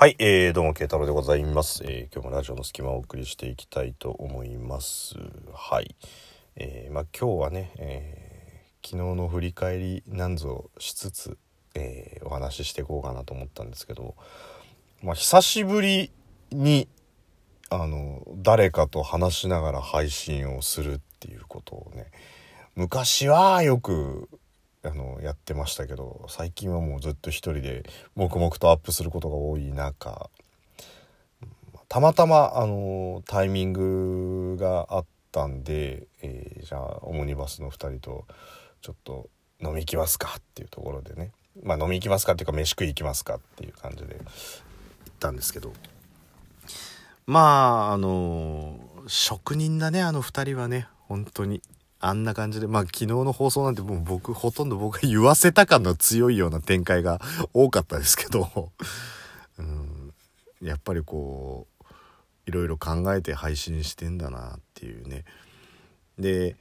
[0.00, 1.82] はい、えー、どうも、慶太郎でございます。
[1.84, 5.16] えー、今日もラジオの隙間をお送りしていきたいと思います。
[5.52, 5.96] はい。
[6.54, 11.36] えー、まあ今日はね、えー、昨日の振り返りなんぞしつつ、
[11.74, 14.14] え、お話ししていこうかなと思ったんですけど、
[15.02, 16.12] まあ久しぶり
[16.52, 16.86] に、
[17.68, 22.06] あの、誰かと話しながら配信をするっていうことをね、
[22.76, 24.28] 昔はよく
[24.84, 30.30] あのやってましたけど最近はもうずっと一人で黙々とアップすることが多い中
[31.88, 38.26] たまたまあのタイミングがあったんで、えーじゃあオムニバスの2人と
[38.82, 39.30] ちょっと
[39.62, 41.32] 飲み行きますかっていうところでね。
[41.62, 44.24] まあ飲み行きますかっていうか飯食い行きますかっていう感じで行っ
[45.18, 45.72] たんですけど。
[47.26, 51.62] まああの職人だねあの2人はね本当に。
[52.00, 57.20] あんな感じで、まあ昨日の放送なんてもう僕、ほとんど僕が言わせた感の強いような展開が
[57.52, 58.72] 多かったですけど、
[59.58, 60.14] うん、
[60.62, 61.84] やっぱりこう、
[62.46, 65.24] いろいろ考えて配信してんだなっていうね。
[66.18, 66.56] で、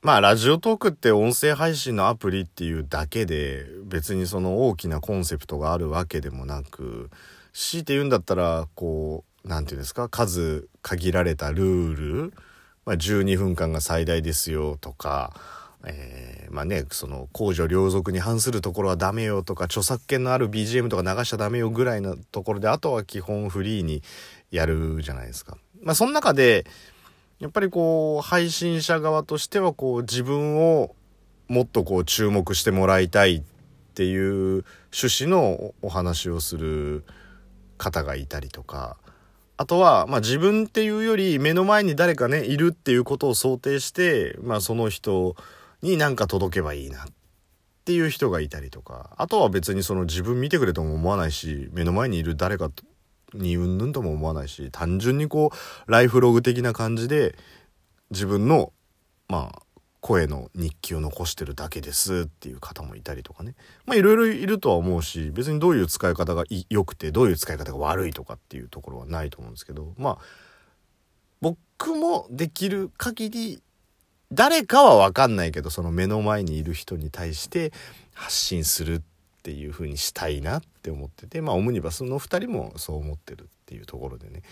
[0.00, 7.08] まあラジオトークって音声配信のアプリっていうだけで別にその大きなコンセプトがあるわけでもなく
[7.52, 12.34] 強いて言うんだったらこう何て言うんですか数限られたルール
[12.84, 15.32] まあ、12分間が最大ですよとか、
[15.84, 24.02] えーまあね、その公序良俗に反するところはダメよとか著作権のある BGM とか流しちゃダメよぐらいのところであとは基本フリーに
[24.50, 25.56] やるじゃないですか。
[25.80, 26.66] まあその中で
[27.40, 30.94] やっぱりこう配信者側としてはこう自分を
[31.48, 33.42] もっとこう注目してもらいたいっ
[33.94, 37.04] ていう趣旨のお話をする
[37.78, 38.96] 方がいたりとか。
[39.62, 45.36] あとは、まあ、自分っていうより目の前に誰かねいるっていうことを想定して、まあ、その人
[45.82, 47.06] に何か届けばいいなっ
[47.84, 52.72] ていう人がいたりとかあとは別にその自分見てくれとも思わないし目の前にいる誰か
[53.34, 55.52] にうんぬんとも思わないし単純にこ
[55.86, 57.36] うライフログ的な感じで
[58.10, 58.72] 自分の
[59.28, 59.61] まあ
[60.02, 63.54] 声の日記を残してるだけですっていう方もいたりとかね。
[63.86, 69.94] まあいろいろいるとは思うし別にどういう使い方が良くてどういう使い方が悪いとかっていうところはないと思うんですけど。
[69.96, 70.18] まあ
[71.40, 73.62] 僕もできる限り
[74.32, 77.72] 誰かは分かんないけどその目の前にいる人に対して
[78.14, 79.02] 発信するっ
[79.42, 84.42] ていう風にしたいなって思っててまあオムニバスの2人もそう思ってるっていうところでね。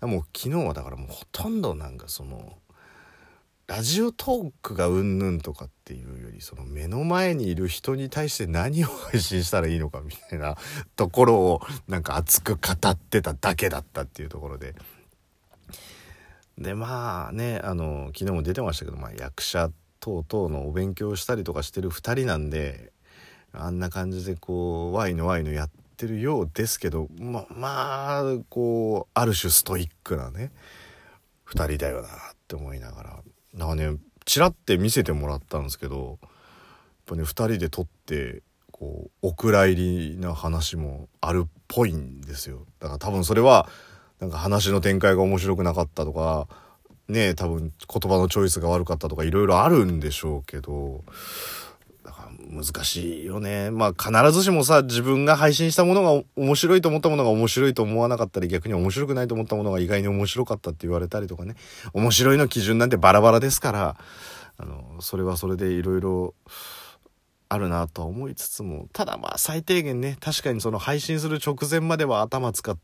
[0.00, 2.56] もう昨日はだからもうほとんどなんかその
[3.68, 10.56] ラジオトークがうんぬんとかっていうよりその目の前にいる人に対して何を配信したらいいのかみたいな
[10.96, 14.74] ところをなんか熱く語ってただけだったっていうところで
[16.56, 19.70] でまあねあの昨日も出てましたけど、まあ、役者
[20.00, 22.90] 等々のお勉強したりとかしてる2人なんで
[23.52, 30.52] あんな感じでこうワイのワイのやってるようですけどままあこうある種ストイックなね
[31.50, 32.10] 2人だよなっ
[32.48, 33.22] て思いながら。
[33.54, 36.30] なんかねチラって見せてもらったんですけどやっ
[37.06, 38.42] ぱね2人で撮って
[38.72, 42.66] こうお蔵入りな話もあるっぽいんですよ。
[42.78, 43.68] だから多分それは
[44.20, 46.48] なんか話の展開が面白くなかったとか
[47.08, 51.04] ね多分言葉のチョイスが悪かったとかいろいろあるんでしょうけど
[52.50, 53.70] 難しいよね。
[53.70, 61.54] まあ必ずしもさ自分が配信したものが面白いと思ったものが面白いと思わなかったり逆に面白くないと思ったものが意外に面白かったって言われたりとかね。
[61.92, 63.96] 面白いの基準なんてバラバラですから。
[64.60, 66.34] あのそれはそれでいろいろ
[67.48, 68.88] あるなとは思いつつも。
[68.92, 72.76] ただまあ最低限ね確かにその配信する直前までは頭使っ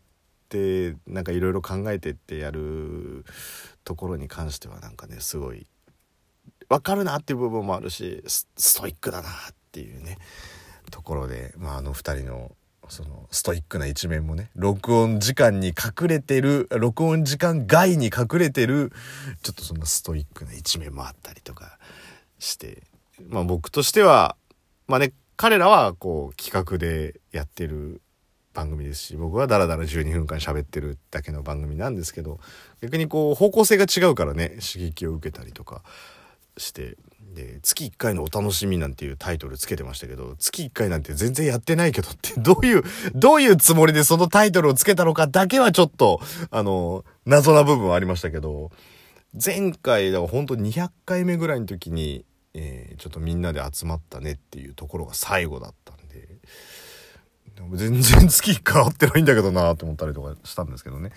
[0.49, 3.25] てなんかいろいろ考えてってやる
[3.85, 5.67] ところに関してはなんかねすごい
[6.69, 9.33] 分かるなっていう部分もあるしストイックだなっ
[9.73, 10.19] ていうね
[10.91, 12.53] ところで、まあ、あの2人の
[12.89, 18.93] そのストイックな一面もね録音時間に隠れてる録音時間外に隠れてる
[19.43, 21.79] ちょっとそんなストイックな一面もあったりとか
[22.39, 22.83] して
[23.29, 24.37] まあ僕としては
[24.87, 28.03] まあね彼らはこう企画でやってる
[28.53, 32.39] 番組ですし僕はダラダラ12分間喋ってるだけの番組なんですけど
[32.81, 35.83] 逆にこう方向性が違うからね刺激を受けたりとか
[36.57, 36.97] して
[37.35, 42.83] で月1回のお楽しみなんていうタイトルつけてましたけど月1回なんて全然やってないけどって どういう
[43.15, 46.21] どういうつもりでそのタイトルをつけたのかだけはちょっと
[46.51, 48.71] あの謎な部分はありましたけど
[49.45, 52.25] 前回だから本当200回目ぐらいの時に、
[52.55, 56.39] えーちょっとみんなで集まったねっていうところが最後だったんで
[57.55, 61.11] で全然月1回会ってないんだけどなと思ったりとかしたんですけどね。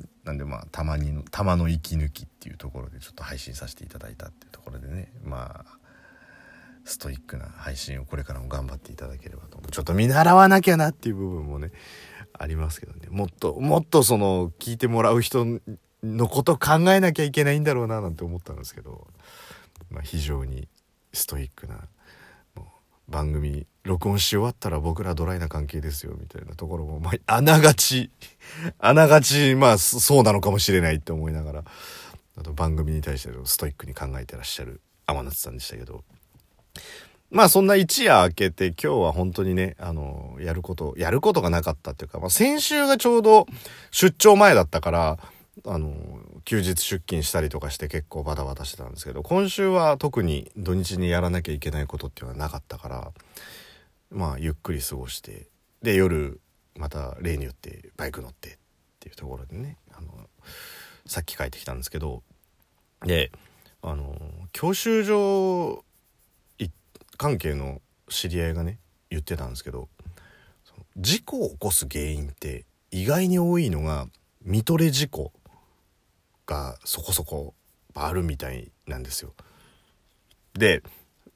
[0.00, 5.12] ねなんでまあたまにのたまの息抜きっていうところでちょっと配信させていただいたっていうところでね。
[5.24, 5.78] まあ
[6.84, 11.70] ストイックな配信をこれからも頑張っていただければとちょっと見習わなきゃなっていう部分もね
[12.38, 13.08] ありますけどね。
[13.10, 15.44] もっと、もっとその、聞いてもらう人
[16.02, 19.08] のこと考えなきゃいけないんだろうな、なんて思ったんですけど、
[19.90, 20.68] まあ、非常に
[21.12, 21.88] ストイックな、
[23.08, 28.10] 番組、録音し終わったら僕らドライな関係ですよ、みたいなところも、まあ、あながち、
[28.78, 31.64] あながち、まあ、そうなのかもしれないって思いながら、
[32.36, 36.04] あと番組に対してストイックに考えてらっしゃる天夏さんでしたけど、
[37.30, 43.46] まあそんな一夜明けて今日は本当にね、あの、やること、やることがなかったっていうか、まあ先週がちょうど
[43.90, 45.18] 出張前だったから、
[45.66, 45.94] あの、
[46.44, 53.12] 休日出勤したりとかして結構バタバタしてたんですけど、今週は特に土日にやらなきゃいけないことっていうのはなかったから、
[54.10, 55.48] まあゆっくり過ごして、
[55.82, 56.40] で夜、
[56.76, 58.58] また例によってバイク乗ってっ
[59.00, 60.08] ていうところでね、あの、
[61.06, 62.22] さっき帰ってきたんですけど、
[63.04, 63.30] で、
[63.82, 64.16] あの、
[64.52, 65.84] 教習所
[67.18, 68.78] 関係の知り合いがね
[69.10, 69.88] 言ってたんですけど
[70.96, 74.06] 事故を起こす原因って意外に多いのが
[74.42, 75.32] 見とれ事故
[76.46, 77.54] がそこそこ
[77.94, 79.34] あるみたいなんですよ。
[80.54, 80.82] で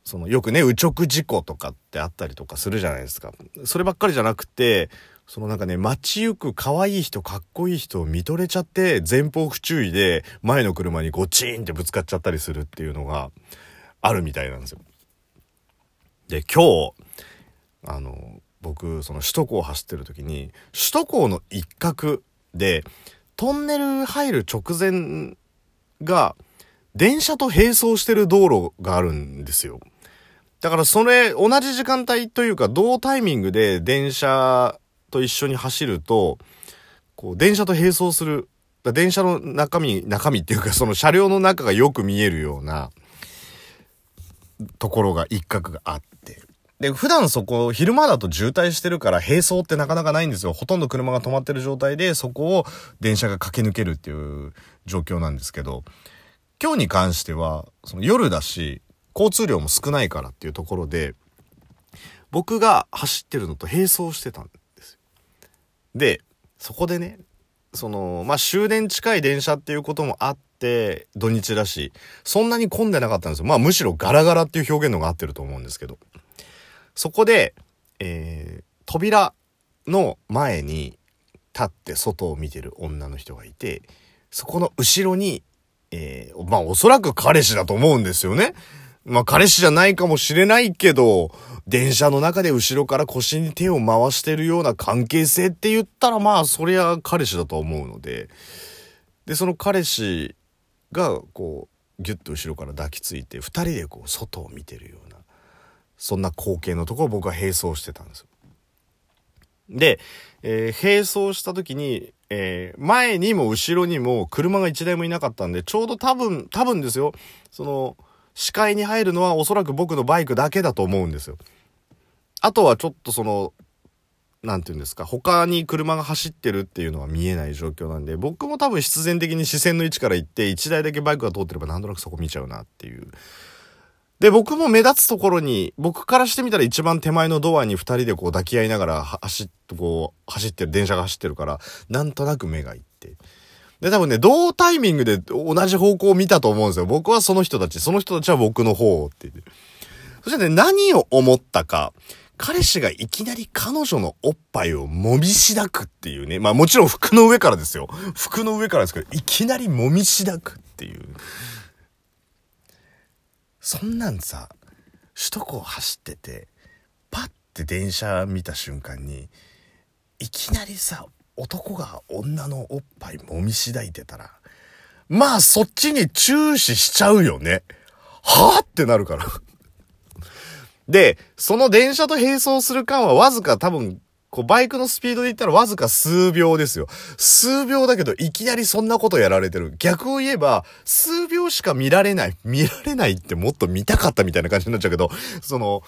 [0.05, 3.33] そのよくね右直事故とかってあったりとかするじゃないですか。
[3.65, 4.91] そればっかりじゃなくて
[5.27, 13.31] そのなんかね街行く可愛い人かっこいい人を見とれちゃって前方不注意で前の車にゴチーンってぶつかっちゃったりするっていうのが
[14.01, 14.81] あるみたいなんですよ。
[16.29, 16.95] で、今日、
[17.87, 22.23] あの、僕、その首都高を走ってる時に、首都高の一角
[22.55, 22.85] で、
[23.37, 25.37] トンネル入る直前
[26.03, 26.35] が、
[26.95, 29.81] 電車と並走してる道路があるんですよ。
[30.63, 34.79] だからそれ、同じ時間帯というか、同タイミングで電車
[35.11, 36.39] と一緒に走ると、
[37.17, 38.49] こう、電車と並走する、
[38.85, 42.91] 電車の中身、中身っていうか、その車両の中がよく見えるような、
[44.79, 46.41] ところが一角があって。
[46.79, 50.53] で、普段そこ、昼間だと渋滞してるから並走ってなかなかないんですよ。
[50.53, 52.67] ほとんど車が止まってる状態で、そこを
[53.01, 54.53] 電車が駆け抜けるっていう
[54.87, 55.83] 状況なんですけど、
[56.63, 58.82] 今日に関しては、その夜だし、
[59.15, 61.15] 交通量も少ないからっていうところで、
[62.31, 64.99] 僕が走ってるのと並走してたんですよ。
[65.95, 66.21] で、
[66.59, 67.19] そこでね、
[67.75, 71.93] その、まあ、終電近い電車っていうこともあって、土日だし、
[72.25, 73.47] そんなに混んでなかったんですよ。
[73.47, 75.99] まあ、むしろガラガラっていう表現のが合ってると思うんですけど。
[76.95, 77.55] そこで、
[77.99, 79.35] えー、扉
[79.87, 80.99] の前に
[81.55, 83.83] 立って外を見てる女の人がいて、
[84.31, 85.43] そこの後ろに、
[85.91, 88.55] えー、まあおそらく彼氏だと思うんですよね。
[89.05, 91.35] まあ彼氏じゃないかもしれないけど、
[91.67, 98.29] 電車の中で後ろから腰に手を回してるような関係性って言ったらまあそりゃ彼氏だと思うので、
[99.27, 100.35] で、その彼氏
[100.93, 101.69] がこ
[101.99, 105.17] う、ギュッと後ろから抱きついて、二人でこう外を見てるような、
[105.97, 108.27] そんな光景のところを僕は並走してたんですよ。
[109.69, 110.01] で、
[110.43, 117.13] えー、並走した時に、えー、前にも後ろにも車が一台もいなかったんで、ちょうど多分、多分ですよ、
[117.51, 117.97] その、
[118.35, 121.37] 視界に入るのはおそらく僕のバイクだけだと思うんですよ。
[122.41, 123.53] あとはちょっとその、
[124.43, 133.09] なんて言うんですか、他に車が走ってるっていうのは見えない状況なんで、僕も多分必然的に視線の位置から行って、1台だけバイクが通ってればなんとなくそこ見ちゃうなっていう
[134.23, 141.59] で、僕も目立つところに、僕からしてみたら一番手前のドアに二人でこう抱き合いながら走っ、こう、走ってる、電車が走ってるから、
[141.89, 143.17] なんとなく目がいって。
[143.83, 146.87] で、多分ね、同タイミングで同じ方向を見たと思うんですよ。
[146.87, 149.43] 僕はその人たち、その人たちは僕の方って言って。
[150.23, 151.93] そしてね、何を思ったか、
[152.37, 156.39] 彼氏がいきなり彼女のおっぱいをもみしだくっていうね。
[156.39, 157.89] まあもちろん服の上からですよ。
[158.15, 161.03] 服の上からですけど、いきなりもみしだくっていう。
[163.61, 164.49] そんなんさ
[165.15, 166.49] 首都高走ってて
[167.11, 169.29] パッて電車見た瞬間に
[170.19, 174.31] いきなりさ男が女のおっぱい揉みしだいてたら
[175.09, 177.63] まあそっちに注視しちゃうよね。
[178.23, 179.27] はぁってなるから
[180.89, 184.01] で、その電車と並走する間はわずか多分
[184.33, 186.87] こう、バイクのスピードで言ったらわずか数秒ですよ。
[187.19, 189.75] 数秒だけど、いきなりそんなことやられてる。
[189.79, 192.37] 逆を言えば、数秒しか見られない。
[192.43, 195.11] 見られないってもっと見たかったみたいな感じになっちゃうけど、
[195.43, 195.83] その、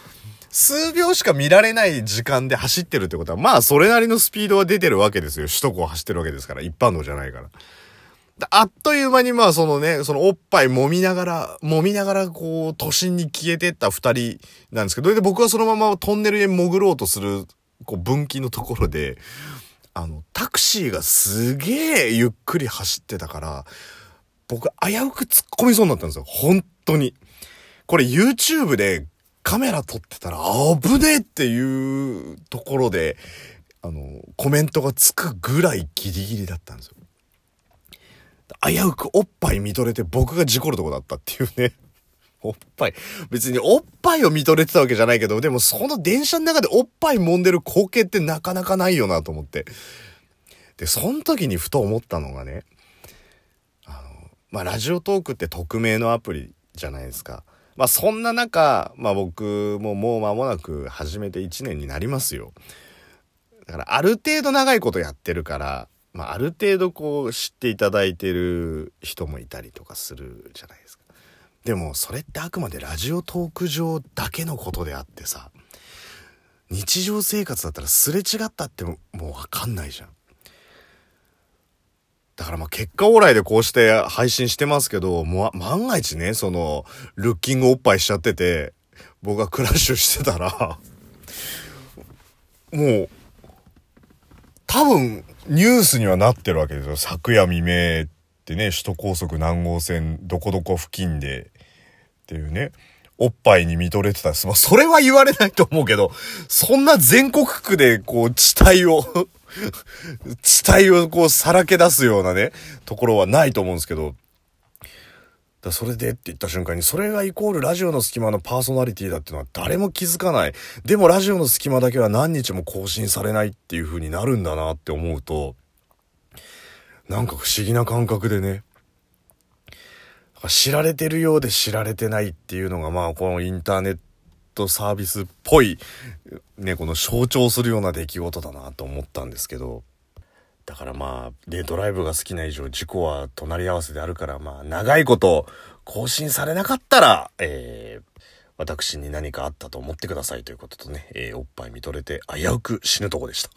[0.55, 5.49] 数秒しか見られない時間で走ってるってことは、まあ、それなりのスピードは出てるわけですよ。
[5.49, 6.63] 首都高走ってるわけですから。
[6.63, 7.51] 一般道じゃないから。
[8.51, 14.39] あっという間にまあそのね、そのおっぱい揉みながら、揉みながらこう都心に消えてった二人
[14.71, 17.47] なんですけど、それで僕はそのままトンネルへ潜ろうとする
[17.85, 19.19] こう分岐のところで、
[19.93, 23.65] あの、タクシーがすげえゆっくり走ってたから、
[24.47, 26.25] 僕危うく突っ込みそうになったんですよ。
[26.25, 27.15] 本当に。
[27.87, 29.09] これ YouTube で
[29.45, 30.39] カメラ撮ってたら
[30.83, 33.17] 危ねえっていうところで、
[33.83, 36.95] あの、コメントがつくぐらいギリギリだったんですよ。
[38.67, 41.75] 危うくおっぱい見とれて僕が事故るとこだったっていうね。
[42.41, 42.95] おっぱい。
[43.31, 49.67] 別におっぱいを見とれてたわけじゃないけど、でもその電車の中でおっぱい揉んでる光景ってなかなかないよなと思って。
[50.79, 52.65] で、その時にふと思ったのがね、
[53.85, 57.45] あの、まあ、ラジオトークって匿名のアプリじゃないですか。
[57.77, 62.53] まあ、そんな中、まあ、僕ももう間もなく始めて1年になりますよ。
[63.67, 71.05] だからある程度長いことやってるから、まあ、ある程度こう知っていただいてる人もいたりとかするじゃないですか。
[71.65, 75.51] でもそれってあくまでラジオトーク上だけのことであってさ、
[76.71, 80.09] 日常生活だったらすれ違ったってもうわかんないじゃん。
[82.37, 88.73] だからまあ結果オーライでこうして配信してますけど、もう万が一ね、その、ルッキングおっぱいしちゃってて、
[89.23, 90.79] 僕がクラッシュしてたら
[92.73, 93.09] もう、
[94.67, 96.97] 多分、ニュースにはなってるわけですよ。
[96.97, 98.09] 昨夜未明っ
[98.45, 102.73] てね、首都高速何号線どこどこ付近でっていうね、
[103.17, 104.47] おっぱいに見とれてたです。
[104.49, 106.11] まあ、それは言われないと思うけど、
[106.49, 109.05] そんな全国区でこう、地帯を
[110.43, 112.53] 地帯をこう、さらけ出すようなね、
[112.85, 114.15] ところはないと思うんですけど、
[115.63, 120.53] だそれでって言った瞬間に、それがイコールラジオの隙間のパーソナリティだっていうのは誰も気づかない。
[120.85, 125.57] でもラジオの隙間だけは何日も更新されないっていう風になるんだなって思うと、
[127.09, 128.63] なんか不思議な感覚でね、
[130.49, 134.01] 知られてるようで知られてないっていうのがまあこのインターネット
[134.55, 135.79] トサービスっぽい、
[136.59, 139.83] ね、この象徴するような出来事だなと思ったんですけど、
[140.67, 145.47] だからまあ、で、ドライブが好きな以上、事故は隣り合わせであるから、まあ、長いこと
[145.85, 148.21] 更新されなかったら、えー、
[148.57, 153.51] 私に何かあったと思ってくださいということとね、えー、おっぱい見とれて危うく死ぬとこでした。